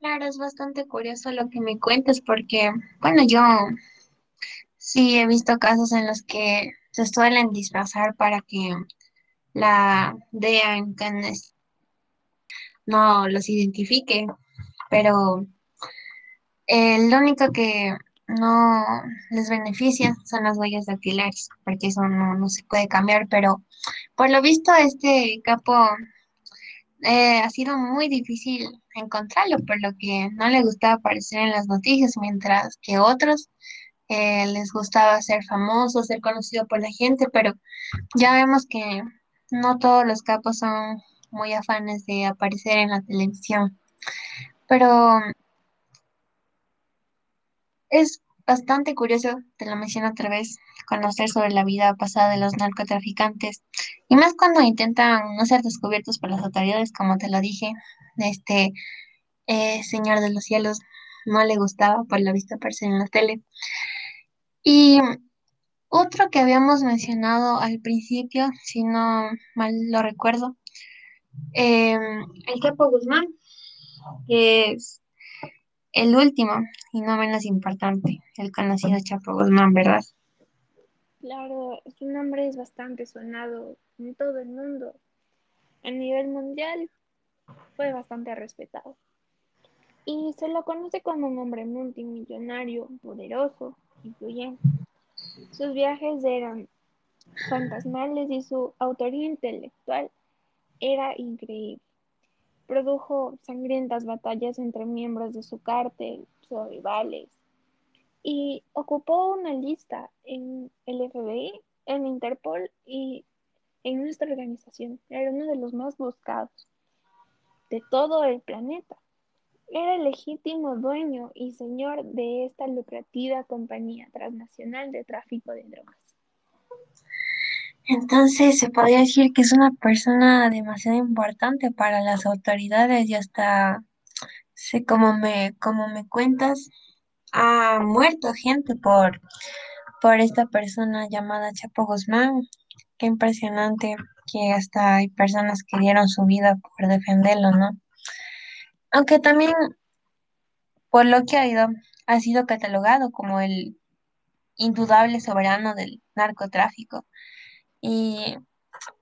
Claro, 0.00 0.24
es 0.24 0.38
bastante 0.38 0.88
curioso 0.88 1.30
lo 1.30 1.48
que 1.50 1.60
me 1.60 1.78
cuentas 1.78 2.20
porque, 2.20 2.72
bueno, 3.00 3.22
yo 3.28 3.40
sí 4.90 5.20
he 5.20 5.26
visto 5.28 5.58
casos 5.58 5.92
en 5.92 6.06
los 6.08 6.22
que 6.22 6.72
se 6.90 7.06
suelen 7.06 7.52
disfrazar 7.52 8.16
para 8.16 8.40
que 8.40 8.74
la 9.52 10.16
DEA 10.32 10.84
no 12.86 13.28
los 13.28 13.48
identifique, 13.48 14.26
pero 14.90 15.46
eh, 16.66 17.08
lo 17.08 17.18
único 17.18 17.52
que 17.52 17.96
no 18.26 18.84
les 19.30 19.48
beneficia 19.48 20.16
son 20.24 20.42
las 20.42 20.58
huellas 20.58 20.86
dactilares, 20.86 21.48
porque 21.64 21.86
eso 21.86 22.02
no, 22.02 22.34
no 22.34 22.48
se 22.48 22.64
puede 22.64 22.88
cambiar, 22.88 23.28
pero 23.28 23.62
por 24.16 24.28
lo 24.28 24.42
visto 24.42 24.74
este 24.74 25.40
capo 25.44 25.72
eh, 27.02 27.38
ha 27.38 27.50
sido 27.50 27.78
muy 27.78 28.08
difícil 28.08 28.66
encontrarlo, 28.96 29.58
por 29.58 29.80
lo 29.80 29.90
que 30.00 30.30
no 30.32 30.48
le 30.48 30.62
gustaba 30.62 30.94
aparecer 30.94 31.42
en 31.42 31.50
las 31.50 31.68
noticias, 31.68 32.14
mientras 32.20 32.76
que 32.82 32.98
otros 32.98 33.50
eh, 34.10 34.46
les 34.48 34.72
gustaba 34.72 35.22
ser 35.22 35.44
famosos, 35.44 36.08
ser 36.08 36.20
conocido 36.20 36.66
por 36.66 36.80
la 36.80 36.90
gente, 36.90 37.26
pero 37.32 37.54
ya 38.16 38.34
vemos 38.34 38.66
que 38.68 39.02
no 39.52 39.78
todos 39.78 40.04
los 40.04 40.22
capos 40.22 40.58
son 40.58 41.00
muy 41.30 41.52
afanes 41.52 42.06
de 42.06 42.26
aparecer 42.26 42.78
en 42.78 42.90
la 42.90 43.02
televisión. 43.02 43.78
Pero 44.68 45.20
es 47.88 48.20
bastante 48.44 48.96
curioso, 48.96 49.36
te 49.56 49.66
lo 49.66 49.76
menciono 49.76 50.08
otra 50.08 50.28
vez, 50.28 50.56
conocer 50.88 51.28
sobre 51.28 51.50
la 51.50 51.64
vida 51.64 51.94
pasada 51.94 52.32
de 52.32 52.40
los 52.40 52.56
narcotraficantes 52.56 53.62
y 54.08 54.16
más 54.16 54.34
cuando 54.34 54.60
intentan 54.60 55.36
no 55.36 55.46
ser 55.46 55.62
descubiertos 55.62 56.18
por 56.18 56.30
las 56.30 56.42
autoridades, 56.42 56.92
como 56.92 57.16
te 57.16 57.30
lo 57.30 57.40
dije, 57.40 57.72
este 58.16 58.72
eh, 59.46 59.84
señor 59.84 60.18
de 60.18 60.32
los 60.32 60.42
cielos 60.44 60.80
no 61.26 61.44
le 61.44 61.56
gustaba 61.56 62.02
por 62.08 62.20
lo 62.20 62.32
visto 62.32 62.56
aparecer 62.56 62.88
en 62.88 62.98
la 62.98 63.06
tele. 63.06 63.40
Otro 65.88 66.30
que 66.30 66.38
habíamos 66.38 66.84
mencionado 66.84 67.58
al 67.58 67.80
principio, 67.80 68.48
si 68.62 68.84
no 68.84 69.28
mal 69.56 69.72
lo 69.90 70.02
recuerdo, 70.02 70.56
em, 71.52 72.22
el 72.46 72.60
Chapo 72.62 72.88
Guzmán, 72.90 73.26
que 74.28 74.72
es 74.72 75.02
el 75.92 76.14
último 76.14 76.52
y 76.92 77.00
no 77.00 77.16
menos 77.16 77.44
importante, 77.44 78.20
el 78.36 78.52
conocido 78.52 78.98
Chapo 79.02 79.34
Guzmán, 79.34 79.72
¿verdad? 79.74 80.00
Claro, 81.20 81.82
su 81.98 82.06
nombre 82.06 82.46
es 82.46 82.56
bastante 82.56 83.04
sonado 83.04 83.76
en 83.98 84.14
todo 84.14 84.38
el 84.38 84.48
mundo. 84.48 84.94
A 85.82 85.90
nivel 85.90 86.28
mundial 86.28 86.88
fue 87.74 87.92
bastante 87.92 88.34
respetado. 88.34 88.96
Y 90.04 90.34
se 90.38 90.48
lo 90.48 90.62
conoce 90.64 91.00
como 91.00 91.26
un 91.26 91.38
hombre 91.38 91.64
multimillonario, 91.64 92.88
poderoso, 93.02 93.76
influyente. 94.04 94.62
Sus 95.52 95.72
viajes 95.72 96.24
eran 96.24 96.68
fantasmales 97.48 98.30
y 98.30 98.42
su 98.42 98.74
autoría 98.78 99.26
intelectual 99.26 100.10
era 100.80 101.14
increíble. 101.16 101.82
Produjo 102.66 103.38
sangrientas 103.42 104.04
batallas 104.04 104.58
entre 104.58 104.86
miembros 104.86 105.32
de 105.32 105.42
su 105.42 105.58
cártel, 105.58 106.26
sus 106.48 106.68
rivales, 106.68 107.28
y 108.22 108.62
ocupó 108.72 109.32
una 109.32 109.54
lista 109.54 110.10
en 110.24 110.70
el 110.86 111.10
FBI, 111.10 111.60
en 111.86 112.06
Interpol 112.06 112.70
y 112.84 113.24
en 113.82 114.02
nuestra 114.02 114.30
organización. 114.30 115.00
Era 115.08 115.30
uno 115.30 115.46
de 115.46 115.56
los 115.56 115.72
más 115.72 115.96
buscados 115.96 116.68
de 117.70 117.82
todo 117.90 118.24
el 118.24 118.40
planeta. 118.40 118.96
Era 119.72 119.94
el 119.94 120.04
legítimo 120.04 120.76
dueño 120.76 121.30
y 121.32 121.52
señor 121.52 122.04
de 122.04 122.46
esta 122.46 122.66
lucrativa 122.66 123.44
compañía 123.44 124.08
transnacional 124.12 124.90
de 124.90 125.04
tráfico 125.04 125.52
de 125.52 125.62
drogas. 125.62 125.96
Entonces 127.86 128.58
se 128.58 128.70
podría 128.70 128.98
decir 128.98 129.32
que 129.32 129.42
es 129.42 129.52
una 129.52 129.70
persona 129.70 130.50
demasiado 130.50 130.98
importante 130.98 131.70
para 131.70 132.00
las 132.00 132.26
autoridades 132.26 133.08
y 133.08 133.14
hasta, 133.14 133.84
sé 134.54 134.84
como 134.84 135.16
me, 135.16 135.54
como 135.60 135.88
me 135.88 136.06
cuentas, 136.06 136.70
ha 137.32 137.78
muerto 137.80 138.32
gente 138.32 138.74
por, 138.74 139.20
por 140.02 140.20
esta 140.20 140.46
persona 140.46 141.08
llamada 141.08 141.52
Chapo 141.52 141.86
Guzmán. 141.86 142.42
Qué 142.98 143.06
impresionante 143.06 143.96
que 144.32 144.52
hasta 144.52 144.96
hay 144.96 145.08
personas 145.08 145.62
que 145.62 145.78
dieron 145.78 146.08
su 146.08 146.24
vida 146.24 146.56
por 146.56 146.88
defenderlo, 146.88 147.52
¿no? 147.52 147.70
Aunque 148.92 149.18
también, 149.18 149.54
por 150.90 151.06
lo 151.06 151.24
que 151.24 151.36
ha 151.36 151.46
ido, 151.46 151.68
ha 152.06 152.20
sido 152.20 152.46
catalogado 152.46 153.10
como 153.10 153.40
el 153.40 153.78
indudable 154.56 155.20
soberano 155.20 155.74
del 155.74 156.02
narcotráfico. 156.14 157.06
Y 157.80 158.36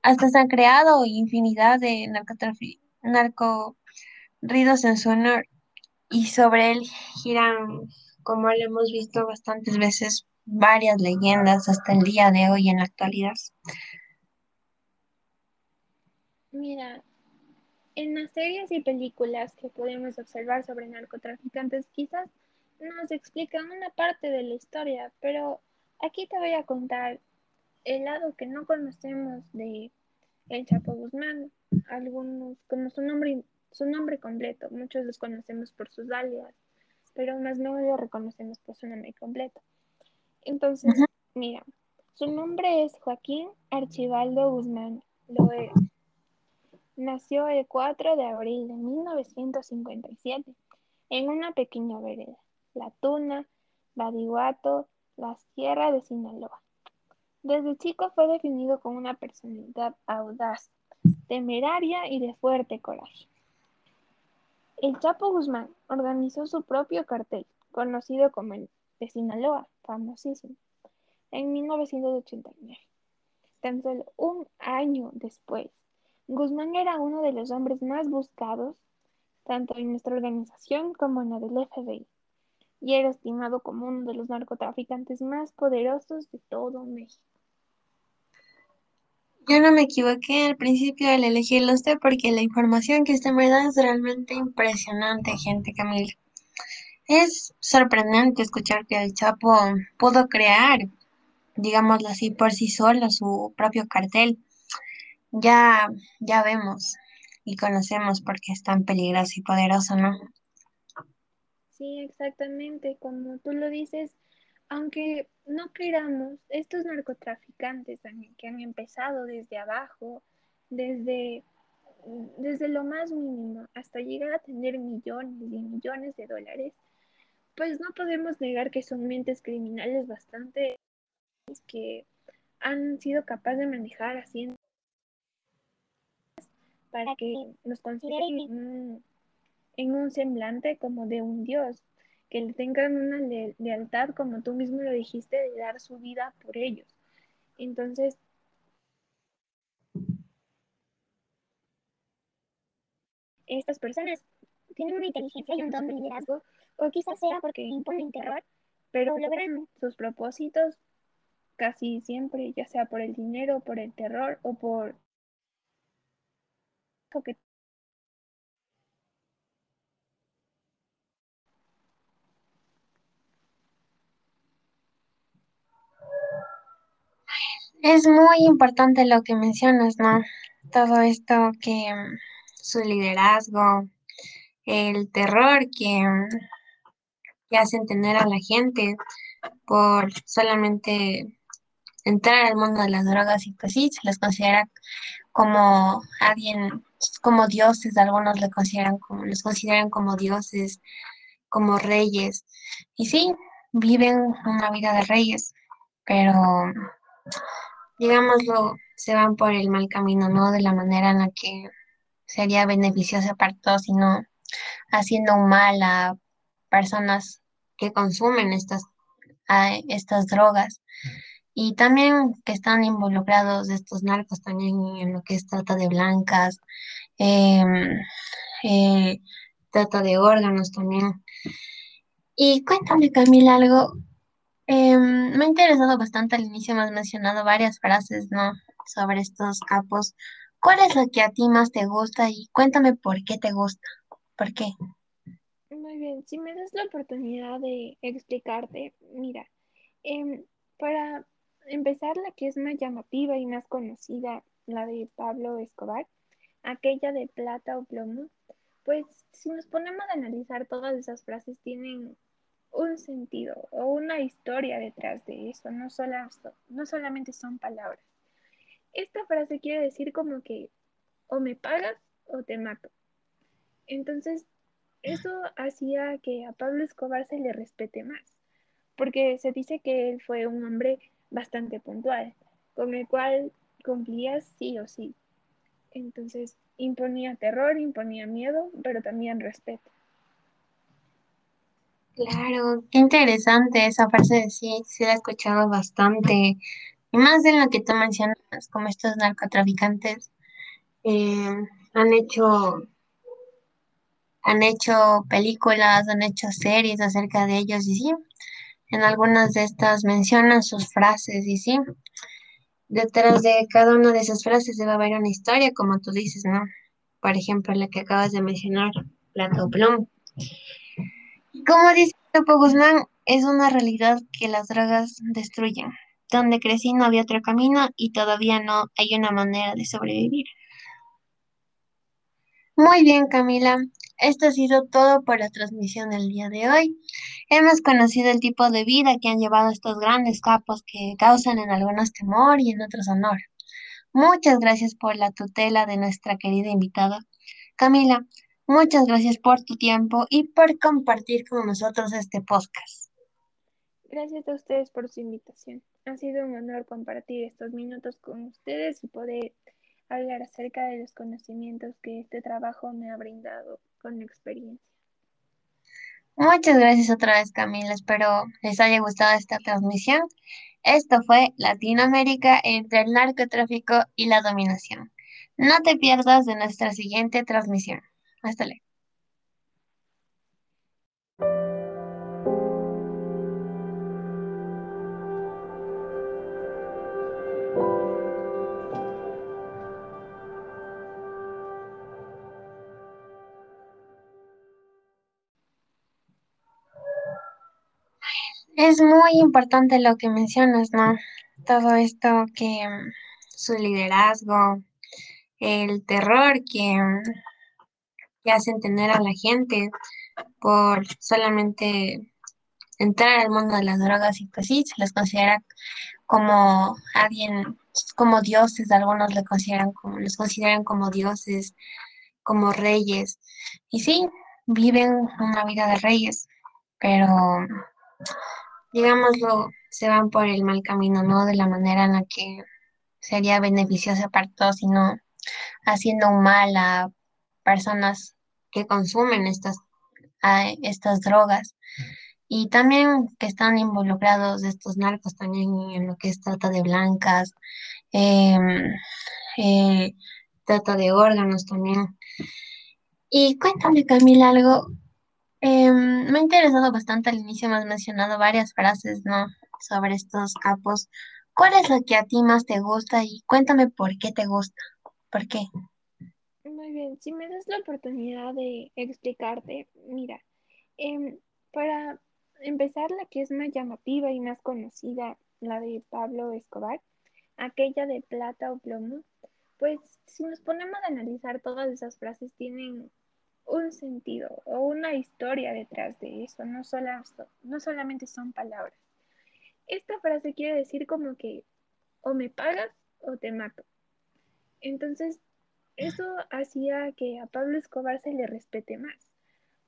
hasta 0.03 0.29
se 0.29 0.39
han 0.39 0.49
creado 0.49 1.05
infinidad 1.05 1.81
de 1.81 2.09
narcorridos 3.03 4.85
en 4.85 4.97
su 4.97 5.11
honor. 5.11 5.47
Y 6.11 6.27
sobre 6.27 6.73
él 6.73 6.83
giran, 7.23 7.89
como 8.23 8.49
lo 8.49 8.65
hemos 8.65 8.91
visto 8.93 9.27
bastantes 9.27 9.79
veces, 9.79 10.27
varias 10.45 11.01
leyendas 11.01 11.69
hasta 11.69 11.93
el 11.93 12.01
día 12.01 12.31
de 12.31 12.51
hoy 12.51 12.69
en 12.71 12.79
la 12.79 12.85
actualidad. 12.85 13.35
Mira, 16.51 17.03
en 17.99 18.15
las 18.15 18.31
series 18.31 18.71
y 18.71 18.81
películas 18.81 19.53
que 19.55 19.71
podemos 19.71 20.21
observar 20.21 20.65
sobre 20.65 20.87
narcotraficantes, 20.87 21.89
quizás 21.89 22.31
nos 22.79 23.11
explican 23.11 23.69
una 23.73 23.91
parte 23.91 24.31
de 24.31 24.45
la 24.45 24.55
historia, 24.55 25.13
pero 25.21 25.61
aquí 25.99 26.29
te 26.29 26.39
voy 26.39 26.53
a 26.53 26.63
contar 26.63 27.19
el 27.83 28.05
lado 28.05 28.37
que 28.37 28.47
no 28.47 28.67
conocemos 28.67 29.43
de 29.53 29.91
el 30.49 30.65
Chapo 30.65 30.93
Guzmán, 30.93 31.51
algunos 31.89 32.57
como 32.69 32.89
su 32.89 33.03
nombre 33.03 33.43
su 33.73 33.85
nombre 33.85 34.19
completo, 34.19 34.69
muchos 34.71 35.05
los 35.05 35.19
conocemos 35.19 35.73
por 35.73 35.91
sus 35.91 36.09
alias, 36.13 36.55
pero 37.15 37.37
más 37.41 37.59
no 37.59 37.77
lo 37.81 37.97
reconocemos 37.97 38.61
por 38.61 38.77
su 38.77 38.87
nombre 38.87 39.13
completo. 39.15 39.61
Entonces, 40.43 40.95
mira, 41.35 41.65
su 42.15 42.29
nombre 42.29 42.85
es 42.85 42.93
Joaquín 43.01 43.49
Archibaldo 43.71 44.53
Guzmán 44.53 45.03
Loera. 45.27 45.73
Nació 46.99 47.47
el 47.47 47.65
4 47.69 48.17
de 48.17 48.27
abril 48.27 48.67
de 48.67 48.75
1957 48.75 50.53
en 51.11 51.29
una 51.29 51.53
pequeña 51.53 52.01
vereda, 52.01 52.37
La 52.75 52.91
Tuna, 52.99 53.47
Badiguato, 53.95 54.89
la 55.17 55.37
Sierra 55.55 55.93
de 55.93 56.03
Sinaloa. 56.03 56.61
Desde 57.45 57.77
chico 57.77 58.11
fue 58.17 58.27
definido 58.27 58.81
como 58.81 58.99
una 58.99 59.15
personalidad 59.15 59.95
audaz, 60.09 60.73
temeraria 61.29 62.11
y 62.11 62.19
de 62.19 62.35
fuerte 62.35 62.81
coraje. 62.81 63.29
El 64.79 64.99
Chapo 64.99 65.31
Guzmán 65.31 65.71
organizó 65.87 66.49
su 66.49 66.63
propio 66.63 67.07
cartel, 67.07 67.47
conocido 67.71 68.33
como 68.33 68.55
el 68.55 68.69
de 68.99 69.09
Sinaloa, 69.09 69.69
famosísimo, 69.85 70.57
en 71.31 71.53
1989. 71.53 72.77
Tan 73.61 73.83
solo 73.83 74.05
un 74.17 74.49
año 74.59 75.11
después, 75.13 75.71
Guzmán 76.29 76.77
era 76.77 77.01
uno 77.01 77.23
de 77.23 77.33
los 77.33 77.51
hombres 77.51 77.81
más 77.83 78.07
buscados, 78.09 78.77
tanto 79.45 79.75
en 79.79 79.91
nuestra 79.93 80.15
organización 80.15 80.93
como 80.93 81.23
en 81.23 81.31
la 81.31 81.39
del 81.39 81.57
FBI, 81.67 82.07
y 82.83 82.95
era 82.95 83.09
estimado 83.09 83.61
como 83.61 83.87
uno 83.87 84.05
de 84.05 84.13
los 84.13 84.29
narcotraficantes 84.29 85.23
más 85.23 85.53
poderosos 85.53 86.31
de 86.31 86.39
todo 86.51 86.85
México. 86.85 87.25
Yo 89.49 89.59
no 89.63 89.73
me 89.73 89.83
equivoqué 89.83 90.45
al 90.45 90.57
principio 90.57 91.09
al 91.09 91.25
elegirlo 91.25 91.73
usted 91.73 91.97
porque 91.99 92.31
la 92.31 92.43
información 92.43 93.05
que 93.05 93.15
usted 93.15 93.33
me 93.33 93.49
da 93.49 93.67
es 93.67 93.77
realmente 93.77 94.35
impresionante, 94.35 95.33
gente, 95.39 95.73
Camila. 95.73 96.13
Es 97.07 97.55
sorprendente 97.59 98.43
escuchar 98.43 98.85
que 98.87 99.03
el 99.03 99.15
Chapo 99.15 99.57
pudo 99.97 100.29
crear, 100.29 100.81
digámoslo 101.57 102.09
así, 102.09 102.31
por 102.31 102.53
sí 102.53 102.69
solo 102.69 103.09
su 103.09 103.55
propio 103.57 103.89
cartel 103.89 104.39
ya, 105.31 105.89
ya 106.21 106.43
vemos 106.43 106.97
y 107.45 107.57
conocemos 107.57 108.21
por 108.21 108.41
qué 108.41 108.53
es 108.53 108.63
tan 108.63 108.85
peligroso 108.85 109.33
y 109.37 109.43
poderoso, 109.43 109.97
¿no? 109.97 110.19
Sí, 111.71 112.01
exactamente. 112.01 112.97
Como 113.01 113.39
tú 113.39 113.53
lo 113.53 113.71
dices, 113.71 114.13
Aunque 114.69 115.29
no 115.47 115.73
queramos, 115.73 116.39
estos 116.51 116.85
narcotraficantes 116.85 118.01
que 118.37 118.49
han 118.49 118.61
empezado 118.61 119.25
desde 119.25 119.57
abajo, 119.59 120.23
desde, 120.71 121.43
desde 122.39 122.69
lo 122.69 122.85
más 122.85 123.11
mínimo 123.11 123.67
hasta 123.75 124.01
llegar 124.01 124.35
a 124.35 124.41
tener 124.41 124.79
millones 124.79 125.41
y 125.41 125.63
millones 125.63 126.17
de 126.17 126.27
dólares, 126.27 126.75
pues 127.57 127.81
no 127.81 127.91
podemos 127.97 128.41
negar 128.41 128.71
que 128.71 128.83
son 128.83 129.07
mentes 129.09 129.43
criminales 129.43 130.07
bastante 130.07 130.79
que 131.67 132.07
han 132.61 133.01
sido 133.01 133.25
capaces 133.25 133.61
de 133.61 133.67
manejar 133.67 134.19
haciendo 134.19 134.57
para 136.91 137.15
que 137.17 137.35
nos 137.65 137.81
consideren 137.81 139.03
en 139.77 139.95
un 139.95 140.11
semblante 140.11 140.77
como 140.79 141.07
de 141.07 141.23
un 141.23 141.45
dios, 141.45 141.83
que 142.31 142.41
le 142.41 142.53
tengan 142.53 142.97
una 142.97 143.19
lealtad, 143.59 144.11
como 144.11 144.43
tú 144.43 144.55
mismo 144.55 144.83
lo 144.83 144.91
dijiste, 144.91 145.37
de 145.37 145.57
dar 145.57 145.81
su 145.81 145.99
vida 145.99 146.35
por 146.43 146.57
ellos. 146.57 146.87
Entonces, 147.57 148.19
estas 153.47 153.79
personas 153.79 154.23
tienen 154.75 154.97
una 154.97 155.07
inteligencia 155.07 155.55
y 155.57 155.63
un 155.63 155.71
don 155.71 155.87
de 155.87 155.95
liderazgo, 155.95 156.43
o 156.77 156.91
quizás 156.91 157.19
sea 157.19 157.41
porque 157.41 157.63
imponen 157.63 158.13
terror, 158.13 158.45
pero 158.91 159.19
logran 159.19 159.67
sus 159.81 159.97
propósitos 159.97 160.77
casi 161.57 162.01
siempre, 162.03 162.53
ya 162.53 162.67
sea 162.67 162.85
por 162.87 163.01
el 163.01 163.15
dinero, 163.15 163.61
por 163.61 163.79
el 163.79 163.93
terror 163.93 164.39
o 164.43 164.55
por 164.55 164.95
Es 177.83 178.07
muy 178.07 178.39
importante 178.47 179.07
lo 179.07 179.23
que 179.23 179.35
mencionas, 179.35 179.97
¿no? 179.99 180.23
Todo 180.73 181.01
esto 181.01 181.53
que 181.61 181.93
mm, 181.95 182.19
su 182.55 182.81
liderazgo, 182.81 183.89
el 184.65 185.11
terror 185.13 185.61
que, 185.77 186.03
mm, 186.03 186.29
que 187.51 187.59
hacen 187.59 187.87
tener 187.87 188.17
a 188.17 188.27
la 188.27 188.39
gente 188.47 188.97
por 189.67 190.13
solamente 190.27 191.39
entrar 192.05 192.47
al 192.47 192.57
mundo 192.57 192.83
de 192.83 192.91
las 192.91 193.05
drogas 193.05 193.47
y 193.47 193.53
pues 193.53 193.73
sí, 193.73 193.91
se 193.93 194.01
les 194.05 194.19
considera 194.19 194.69
como 195.33 196.03
alguien, 196.21 196.85
como 197.23 197.47
dioses, 197.47 197.97
algunos 197.97 198.41
le 198.41 198.51
consideran 198.51 198.99
como, 198.99 199.25
los 199.25 199.43
consideran 199.43 199.91
como 199.91 200.17
dioses, 200.17 200.81
como 201.49 201.79
reyes. 201.79 202.45
Y 202.97 203.07
sí, 203.07 203.35
viven 203.73 204.35
una 204.45 204.71
vida 204.71 204.93
de 204.95 205.03
reyes, 205.03 205.55
pero 206.05 206.33
digámoslo, 207.99 208.77
se 208.97 209.15
van 209.15 209.37
por 209.37 209.53
el 209.53 209.71
mal 209.71 209.89
camino, 209.89 210.29
¿no? 210.29 210.51
De 210.51 210.61
la 210.61 210.73
manera 210.73 211.11
en 211.11 211.19
la 211.21 211.31
que 211.35 211.69
sería 212.27 212.67
beneficiosa 212.67 213.35
para 213.35 213.55
todos, 213.63 213.83
sino 213.83 214.23
haciendo 214.91 215.37
mal 215.37 215.83
a 215.83 216.17
personas 216.69 217.43
que 217.77 217.93
consumen 217.93 218.53
estas, 218.53 218.83
estas 219.89 220.27
drogas 220.27 220.81
y 221.61 221.75
también 221.75 222.41
que 222.45 222.53
están 222.53 222.85
involucrados 222.85 223.69
estos 223.69 224.05
narcos 224.05 224.41
también 224.41 224.77
en 224.99 225.13
lo 225.13 225.23
que 225.23 225.35
es 225.35 225.49
trata 225.49 225.75
de 225.75 225.89
blancas, 225.89 226.61
em, 227.19 227.99
eh, 228.63 229.19
trata 229.73 230.01
de 230.03 230.19
órganos 230.19 230.71
también. 230.71 231.25
Y 232.37 232.65
cuéntame, 232.65 233.11
Camila, 233.11 233.57
algo. 233.57 233.93
em, 234.69 235.37
me 235.37 235.45
ha 235.47 235.49
interesado 235.49 235.99
bastante 235.99 236.37
al 236.37 236.43
inicio, 236.45 236.77
me 236.77 236.83
has 236.83 236.93
mencionado 236.93 237.45
varias 237.45 237.81
frases, 237.81 238.29
¿no? 238.31 238.53
Sobre 238.87 239.21
estos 239.21 239.59
capos. 239.61 240.15
¿Cuál 240.61 240.79
es 240.87 240.95
la 240.95 241.07
que 241.09 241.23
a 241.23 241.31
ti 241.31 241.49
más 241.49 241.73
te 241.73 241.87
gusta 241.87 242.31
y 242.31 242.47
cuéntame 242.53 242.95
por 242.95 243.25
qué 243.25 243.37
te 243.39 243.51
gusta? 243.51 243.89
¿Por 244.37 244.55
qué? 244.55 244.67
Muy 245.71 245.99
bien, 245.99 246.25
si 246.25 246.39
me 246.39 246.55
das 246.55 246.73
la 246.73 246.85
oportunidad 246.85 247.59
de 247.59 247.99
explicarte, 248.03 248.95
mira, 249.13 249.45
em, 250.05 250.45
para 250.79 251.27
empezar 251.71 252.17
la 252.17 252.33
que 252.33 252.49
es 252.49 252.57
más 252.57 252.77
llamativa 252.77 253.37
y 253.37 253.47
más 253.47 253.67
conocida, 253.67 254.43
la 254.67 254.87
de 254.87 255.09
Pablo 255.17 255.59
Escobar, 255.59 256.07
aquella 256.63 257.13
de 257.13 257.29
plata 257.29 257.79
o 257.79 257.85
plomo, 257.85 258.29
pues 258.85 259.05
si 259.33 259.51
nos 259.51 259.67
ponemos 259.67 260.03
a 260.09 260.15
analizar 260.15 260.67
todas 260.67 260.97
esas 260.97 261.25
frases 261.25 261.59
tienen 261.63 262.17
un 262.71 262.99
sentido 262.99 263.55
o 263.71 263.87
una 263.87 264.21
historia 264.21 264.79
detrás 264.79 265.25
de 265.27 265.51
eso, 265.51 265.71
no, 265.71 265.89
no 266.69 266.87
solamente 266.87 267.33
son 267.33 267.59
palabras. 267.59 268.01
Esta 268.93 269.25
frase 269.27 269.61
quiere 269.61 269.83
decir 269.83 270.13
como 270.13 270.43
que 270.43 270.71
o 271.29 271.41
me 271.41 271.55
pagas 271.55 271.97
o 272.27 272.43
te 272.43 272.59
mato. 272.59 272.91
Entonces, 273.87 274.45
eso 275.03 275.31
hacía 275.57 276.19
que 276.19 276.45
a 276.47 276.53
Pablo 276.53 276.85
Escobar 276.85 277.27
se 277.29 277.39
le 277.39 277.53
respete 277.53 278.03
más, 278.05 278.35
porque 278.97 279.39
se 279.39 279.53
dice 279.53 279.79
que 279.79 280.11
él 280.11 280.21
fue 280.21 280.47
un 280.47 280.65
hombre 280.65 280.99
bastante 281.31 281.81
puntual, 281.81 282.35
con 282.75 282.95
el 282.95 283.07
cual 283.07 283.53
cumplía 283.85 284.41
sí 284.41 284.79
o 284.79 284.87
sí. 284.87 285.15
Entonces, 285.93 286.57
imponía 286.77 287.35
terror, 287.35 287.79
imponía 287.79 288.27
miedo, 288.27 288.71
pero 288.83 289.03
también 289.03 289.41
respeto. 289.41 289.91
Claro, 292.15 292.83
qué 292.91 292.99
interesante 292.99 293.87
esa 293.87 294.09
frase, 294.09 294.51
sí, 294.51 294.83
sí 294.85 295.05
la 295.05 295.13
he 295.13 295.15
escuchado 295.15 295.69
bastante. 295.69 296.57
Y 297.13 297.17
más 297.17 297.45
en 297.45 297.61
lo 297.61 297.69
que 297.69 297.81
tú 297.81 297.95
mencionas, 297.95 298.37
como 298.71 298.89
estos 298.89 299.17
narcotraficantes 299.17 300.33
eh, 301.05 301.57
han 301.95 302.13
hecho, 302.13 302.83
han 304.43 304.63
hecho 304.63 305.25
películas, 305.29 306.09
han 306.09 306.23
hecho 306.23 306.49
series 306.51 307.01
acerca 307.01 307.47
de 307.47 307.59
ellos, 307.59 307.87
y 307.87 307.95
sí, 307.97 308.13
en 308.91 309.03
algunas 309.03 309.53
de 309.53 309.65
estas 309.65 310.05
mencionan 310.05 310.63
sus 310.63 310.93
frases, 310.93 311.47
y 311.47 311.57
sí, 311.57 311.79
detrás 312.89 313.43
de 313.43 313.67
cada 313.71 313.95
una 313.95 314.13
de 314.13 314.21
esas 314.21 314.43
frases 314.43 314.77
debe 314.77 314.93
haber 314.93 315.13
una 315.13 315.29
historia, 315.29 315.73
como 315.75 315.99
tú 316.01 316.11
dices, 316.11 316.43
¿no? 316.45 316.63
Por 317.21 317.37
ejemplo, 317.37 317.75
la 317.75 317.89
que 317.89 318.01
acabas 318.01 318.33
de 318.33 318.43
mencionar, 318.43 318.91
Plata 319.35 319.65
o 319.65 319.69
Plomo. 319.69 320.09
Como 321.67 321.93
dice 321.95 322.13
Topo 322.33 322.57
Guzmán, 322.57 323.05
es 323.27 323.45
una 323.45 323.71
realidad 323.71 324.21
que 324.39 324.49
las 324.49 324.69
drogas 324.69 325.21
destruyen. 325.33 325.93
Donde 326.31 326.61
crecí 326.61 326.93
no 326.93 327.05
había 327.05 327.23
otro 327.23 327.41
camino 327.43 327.89
y 327.97 328.13
todavía 328.13 328.61
no 328.61 328.85
hay 328.97 329.15
una 329.15 329.31
manera 329.31 329.75
de 329.75 329.85
sobrevivir. 329.85 330.47
Muy 332.77 333.03
bien, 333.03 333.27
Camila. 333.27 333.79
Esto 334.19 334.49
ha 334.49 334.53
sido 334.53 334.87
todo 334.87 335.23
por 335.23 335.39
la 335.39 335.49
transmisión 335.49 336.11
del 336.11 336.29
día 336.29 336.49
de 336.49 336.69
hoy. 336.69 336.99
Hemos 337.51 337.81
conocido 337.81 338.31
el 338.31 338.41
tipo 338.41 338.69
de 338.69 338.85
vida 338.85 339.17
que 339.23 339.29
han 339.29 339.39
llevado 339.39 339.71
estos 339.71 339.99
grandes 340.01 340.41
capos 340.41 340.83
que 340.83 341.15
causan 341.17 341.59
en 341.59 341.71
algunos 341.71 342.13
temor 342.13 342.61
y 342.61 342.73
en 342.73 342.83
otros 342.83 343.07
honor. 343.09 343.39
Muchas 344.13 344.59
gracias 344.59 344.97
por 344.97 345.15
la 345.15 345.31
tutela 345.31 345.87
de 345.87 345.99
nuestra 345.99 346.37
querida 346.37 346.69
invitada. 346.69 347.21
Camila, 347.77 348.27
muchas 348.67 349.05
gracias 349.05 349.39
por 349.39 349.63
tu 349.63 349.77
tiempo 349.77 350.27
y 350.31 350.49
por 350.49 350.77
compartir 350.81 351.49
con 351.49 351.67
nosotros 351.67 352.13
este 352.13 352.41
podcast. 352.41 353.13
Gracias 354.11 354.49
a 354.49 354.55
ustedes 354.55 354.91
por 354.91 355.09
su 355.09 355.21
invitación. 355.21 355.83
Ha 356.07 356.17
sido 356.17 356.45
un 356.45 356.57
honor 356.57 356.87
compartir 356.87 357.45
estos 357.45 357.73
minutos 357.73 358.17
con 358.17 358.47
ustedes 358.47 359.05
y 359.05 359.07
poder 359.07 359.53
hablar 360.09 360.43
acerca 360.43 360.87
de 360.87 360.99
los 360.99 361.13
conocimientos 361.13 361.95
que 362.03 362.21
este 362.21 362.43
trabajo 362.43 362.93
me 362.93 363.11
ha 363.11 363.17
brindado 363.17 363.81
con 364.01 364.19
la 364.19 364.25
experiencia. 364.25 364.87
Muchas 366.37 366.79
gracias 366.79 367.11
otra 367.11 367.39
vez, 367.39 367.51
Camila. 367.51 367.93
Espero 367.93 368.45
les 368.63 368.79
haya 368.81 369.01
gustado 369.01 369.37
esta 369.37 369.59
transmisión. 369.59 370.23
Esto 370.85 371.23
fue 371.23 371.53
Latinoamérica 371.57 372.61
entre 372.63 373.01
el 373.03 373.13
narcotráfico 373.13 374.05
y 374.15 374.27
la 374.27 374.41
dominación. 374.41 375.13
No 375.57 375.81
te 375.83 375.97
pierdas 375.97 376.47
de 376.47 376.55
nuestra 376.55 376.93
siguiente 376.93 377.43
transmisión. 377.43 378.03
Hasta 378.43 378.67
luego. 378.67 378.88
Es 398.79 399.01
muy 399.01 399.33
importante 399.41 399.99
lo 399.99 400.17
que 400.17 400.31
mencionas, 400.31 400.91
¿no? 400.93 401.17
Todo 401.67 401.97
esto 401.97 402.45
que 402.55 402.87
mm, 402.89 403.11
su 403.49 403.75
liderazgo, 403.75 404.81
el 405.59 406.07
terror 406.07 406.63
que, 406.71 406.97
mm, 406.97 407.23
que 408.45 408.53
hacen 408.53 408.79
tener 408.79 409.11
a 409.11 409.21
la 409.21 409.33
gente 409.33 409.91
por 410.61 411.05
solamente 411.19 412.31
entrar 413.01 413.41
al 413.41 413.51
mundo 413.51 413.75
de 413.75 413.83
las 413.83 413.99
drogas 413.99 414.41
y 414.41 414.47
pues 414.47 414.69
sí, 414.69 414.85
se 414.87 414.95
les 414.99 415.13
considera 415.13 415.61
como 416.27 416.95
alguien, 417.15 417.77
como 418.15 418.41
dioses, 418.43 418.93
algunos 418.93 419.35
le 419.35 419.43
consideran 419.45 419.91
como, 419.93 420.21
los 420.21 420.37
consideran 420.37 420.85
como 420.85 421.11
dioses, 421.11 421.75
como 422.45 422.73
reyes. 422.73 423.41
Y 423.91 424.01
sí, 424.01 424.29
viven 424.67 425.29
una 425.41 425.65
vida 425.65 425.89
de 425.89 425.97
reyes, 425.97 426.47
pero 427.01 427.27
digámoslo, 428.93 429.71
se 429.91 430.09
van 430.09 430.31
por 430.31 430.47
el 430.47 430.65
mal 430.65 430.83
camino, 430.83 431.23
no 431.23 431.47
de 431.47 431.57
la 431.57 431.67
manera 431.67 432.05
en 432.05 432.13
la 432.15 432.25
que 432.25 432.63
sería 433.21 433.61
beneficiosa 433.61 434.29
para 434.29 434.49
todos, 434.49 434.77
sino 434.77 435.17
haciendo 435.85 436.31
mal 436.31 436.77
a 436.77 437.11
personas 437.65 438.37
que 438.71 438.87
consumen 438.87 439.47
estas, 439.47 439.77
a 440.43 440.71
estas 440.83 441.21
drogas. 441.21 441.75
Y 442.49 442.69
también 442.69 443.29
que 443.39 443.47
están 443.47 443.79
involucrados 443.79 444.65
estos 444.65 444.97
narcos 444.97 445.37
también 445.37 445.69
en 445.93 446.07
lo 446.07 446.17
que 446.17 446.31
es 446.31 446.41
trata 446.41 446.71
de 446.71 446.83
blancas, 446.83 447.53
em, 448.13 448.95
eh, 449.59 450.15
trata 450.65 450.97
de 450.97 451.13
órganos 451.13 451.67
también. 451.67 452.17
Y 453.31 453.59
cuéntame, 453.59 454.07
Camila, 454.07 454.51
algo. 454.51 454.89
Em, 455.61 456.31
me 456.31 456.39
ha 456.39 456.43
interesado 456.43 456.93
bastante 456.93 457.31
al 457.31 457.37
inicio, 457.37 457.69
me 457.69 457.77
has 457.77 457.87
mencionado 457.87 458.39
varias 458.39 458.73
frases, 458.73 459.23
¿no? 459.25 459.47
Sobre 459.81 460.15
estos 460.15 460.55
capos. 460.55 461.09
¿Cuál 461.55 461.73
es 461.81 461.91
la 461.91 462.01
que 462.01 462.17
a 462.17 462.25
ti 462.25 462.43
más 462.43 462.65
te 462.65 462.81
gusta? 462.81 463.25
Y 463.25 463.43
cuéntame 463.47 463.89
por 463.89 464.17
qué 464.19 464.33
te 464.33 464.47
gusta. 464.47 464.81
¿Por 465.31 465.49
qué? 465.49 465.61
Muy 466.65 466.93
bien, 466.93 467.21
si 467.21 467.33
me 467.33 467.49
das 467.49 467.67
la 467.67 467.79
oportunidad 467.79 468.55
de 468.55 468.93
explicarte, 468.95 469.89
mira, 470.07 470.41
em, 470.97 471.39
para 471.73 472.21
empezar, 472.61 473.11
la 473.11 473.27
que 473.27 473.43
es 473.43 473.51
más 473.51 473.71
llamativa 473.73 474.31
y 474.31 474.41
más 474.41 474.61
conocida, 474.63 475.37
la 475.61 475.81
de 475.81 476.03
Pablo 476.11 476.53
Escobar, 476.53 477.01
aquella 477.57 478.07
de 478.07 478.23
plata 478.23 478.73
o 478.73 478.79
plomo, 478.79 479.23
pues 479.79 479.99
si 480.27 480.45
nos 480.45 480.61
ponemos 480.61 480.99
a 481.03 481.09
analizar 481.09 481.61
todas 481.61 481.89
esas 481.89 482.19
frases 482.19 482.53
tienen 482.57 483.11
un 483.69 483.93
sentido 483.93 484.63
o 484.65 484.81
una 484.81 485.15
historia 485.15 485.73
detrás 485.73 486.19
de 486.21 486.45
eso, 486.45 486.65
no, 486.65 486.83
no 487.63 487.81
solamente 487.81 488.27
son 488.27 488.53
palabras. 488.53 488.99
Esta 489.87 490.19
frase 490.21 490.55
quiere 490.55 490.77
decir 490.77 491.07
como 491.07 491.37
que 491.37 491.65
o 492.23 492.35
me 492.35 492.51
pagas 492.51 492.91
o 493.21 493.37
te 493.37 493.53
mato. 493.53 493.85
Entonces, 494.81 495.39
eso 495.97 496.25
hacía 496.51 497.13
que 497.13 497.41
a 497.41 497.47
Pablo 497.47 497.79
Escobar 497.79 498.21
se 498.23 498.33
le 498.33 498.47
respete 498.47 498.97
más, 498.99 499.17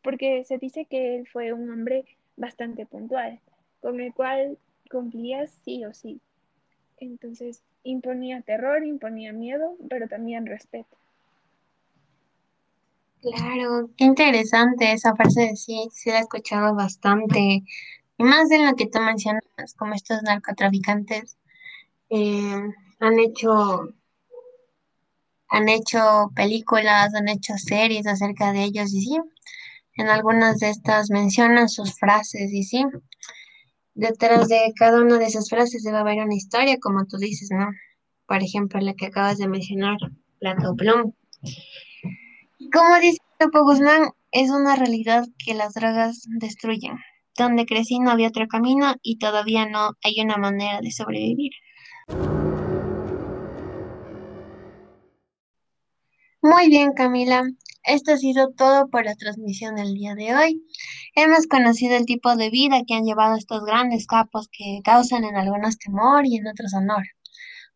porque 0.03 0.45
se 0.45 0.59
dice 0.59 0.85
que 0.85 1.17
él 1.17 1.29
fue 1.29 1.53
un 1.53 1.71
hombre 1.71 2.05
bastante 2.37 2.87
puntual, 2.87 3.41
con 3.81 4.01
el 4.01 4.13
cual 4.13 4.59
cumplía 4.91 5.47
sí 5.47 5.85
o 5.85 5.95
sí. 5.95 6.21
Entonces, 6.99 7.63
imponía 7.83 8.43
terror, 8.43 8.85
imponía 8.85 9.33
miedo, 9.33 9.77
pero 9.89 10.09
también 10.09 10.47
respeto. 10.47 10.97
Claro, 13.23 13.91
qué 13.97 14.05
interesante 14.05 14.93
esa 14.93 15.15
frase, 15.15 15.55
sí, 15.57 15.89
sí 15.93 16.11
la 16.11 16.19
he 16.19 16.21
escuchado 16.21 16.75
bastante. 16.75 17.63
Y 18.19 18.25
más 18.25 18.51
en 18.51 18.67
lo 18.67 18.75
que 18.77 18.87
tú 18.87 18.99
mencionas, 19.01 19.45
como 19.77 19.95
estos 19.95 20.23
narcotraficantes 20.23 21.37
eh, 22.11 22.63
han 23.01 23.19
hecho, 23.19 23.91
han 25.49 25.69
hecho 25.69 26.31
películas, 26.35 27.15
han 27.15 27.29
hecho 27.29 27.55
series 27.59 28.07
acerca 28.07 28.53
de 28.53 28.65
ellos 28.65 28.93
y 28.95 29.03
sí, 29.03 29.19
en 29.97 30.09
algunas 30.09 30.59
de 30.59 30.71
estas 30.71 31.11
mencionan 31.11 31.69
sus 31.69 31.99
frases 31.99 32.51
y 32.53 32.63
sí, 32.63 32.85
detrás 33.95 34.49
de 34.49 34.73
cada 34.77 35.01
una 35.03 35.19
de 35.19 35.27
esas 35.27 35.49
frases 35.51 35.83
debe 35.83 35.99
haber 35.99 36.19
una 36.25 36.35
historia, 36.35 36.79
como 36.81 37.07
tú 37.07 37.19
dices, 37.19 37.51
¿no? 37.53 37.69
Por 38.27 38.43
ejemplo, 38.43 38.81
la 38.81 38.95
que 38.95 39.07
acabas 39.07 39.39
de 39.39 39.49
mencionar, 39.49 39.99
Plato 40.39 40.75
Plum. 40.77 41.13
Como 42.73 43.01
dice 43.01 43.19
Topo 43.39 43.65
Guzmán, 43.65 44.11
es 44.31 44.51
una 44.51 44.77
realidad 44.77 45.25
que 45.45 45.55
las 45.55 45.75
drogas 45.75 46.23
destruyen. 46.39 46.99
Donde 47.37 47.67
crecí 47.67 47.99
no 47.99 48.11
había 48.11 48.29
otro 48.29 48.47
camino 48.47 48.95
y 49.03 49.19
todavía 49.19 49.67
no 49.67 49.93
hay 50.05 50.21
una 50.21 50.37
manera 50.37 50.81
de 50.81 50.93
sobrevivir. 50.93 51.51
Muy 56.43 56.69
bien, 56.69 56.93
Camila. 56.93 57.43
Esto 57.83 58.13
ha 58.13 58.17
sido 58.19 58.53
todo 58.53 58.89
por 58.89 59.05
la 59.05 59.17
transmisión 59.17 59.75
del 59.75 59.95
día 59.95 60.15
de 60.15 60.37
hoy. 60.37 60.63
Hemos 61.17 61.47
conocido 61.49 61.97
el 61.97 62.07
tipo 62.07 62.37
de 62.37 62.51
vida 62.51 62.83
que 62.87 62.95
han 62.95 63.05
llevado 63.05 63.37
estos 63.37 63.65
grandes 63.65 64.07
capos 64.07 64.49
que 64.53 64.81
causan 64.85 65.25
en 65.25 65.37
algunos 65.37 65.77
temor 65.79 66.25
y 66.25 66.37
en 66.37 66.47
otros 66.47 66.73
honor. 66.75 67.03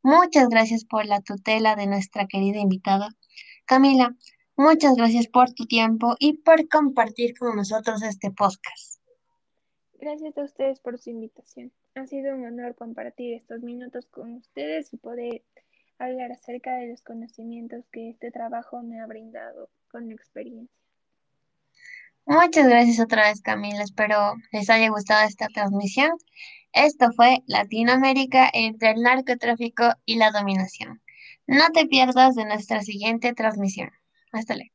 Muchas 0.02 0.48
gracias 0.48 0.84
por 0.84 1.04
la 1.06 1.20
tutela 1.20 1.74
de 1.74 1.86
nuestra 1.86 2.26
querida 2.26 2.60
invitada. 2.60 3.08
Camila, 3.64 4.14
muchas 4.56 4.94
gracias 4.96 5.26
por 5.28 5.52
tu 5.52 5.66
tiempo 5.66 6.16
y 6.18 6.34
por 6.34 6.68
compartir 6.68 7.36
con 7.38 7.56
nosotros 7.56 8.02
este 8.02 8.30
podcast. 8.30 9.00
Gracias 9.94 10.36
a 10.36 10.42
ustedes 10.42 10.80
por 10.80 10.98
su 10.98 11.10
invitación. 11.10 11.72
Ha 11.94 12.06
sido 12.06 12.34
un 12.34 12.44
honor 12.44 12.74
compartir 12.74 13.34
estos 13.34 13.62
minutos 13.62 14.06
con 14.06 14.34
ustedes 14.34 14.92
y 14.92 14.96
poder 14.96 15.42
hablar 15.98 16.32
acerca 16.32 16.74
de 16.76 16.88
los 16.88 17.02
conocimientos 17.02 17.84
que 17.90 18.10
este 18.10 18.30
trabajo 18.30 18.82
me 18.82 19.00
ha 19.00 19.06
brindado 19.06 19.70
con 19.90 20.08
la 20.08 20.14
experiencia. 20.14 20.76
Muchas 22.26 22.66
gracias 22.66 23.00
otra 23.00 23.28
vez, 23.28 23.42
Camila. 23.42 23.82
Espero 23.82 24.34
les 24.50 24.70
haya 24.70 24.88
gustado 24.88 25.26
esta 25.26 25.46
transmisión. 25.48 26.10
Esto 26.72 27.12
fue 27.12 27.42
Latinoamérica 27.46 28.50
entre 28.52 28.92
el 28.92 29.02
narcotráfico 29.02 29.90
y 30.04 30.16
la 30.16 30.30
dominación. 30.30 31.02
No 31.46 31.70
te 31.72 31.86
pierdas 31.86 32.34
de 32.34 32.46
nuestra 32.46 32.82
siguiente 32.82 33.34
transmisión. 33.34 33.90
Hasta 34.34 34.54
luego. 34.56 34.73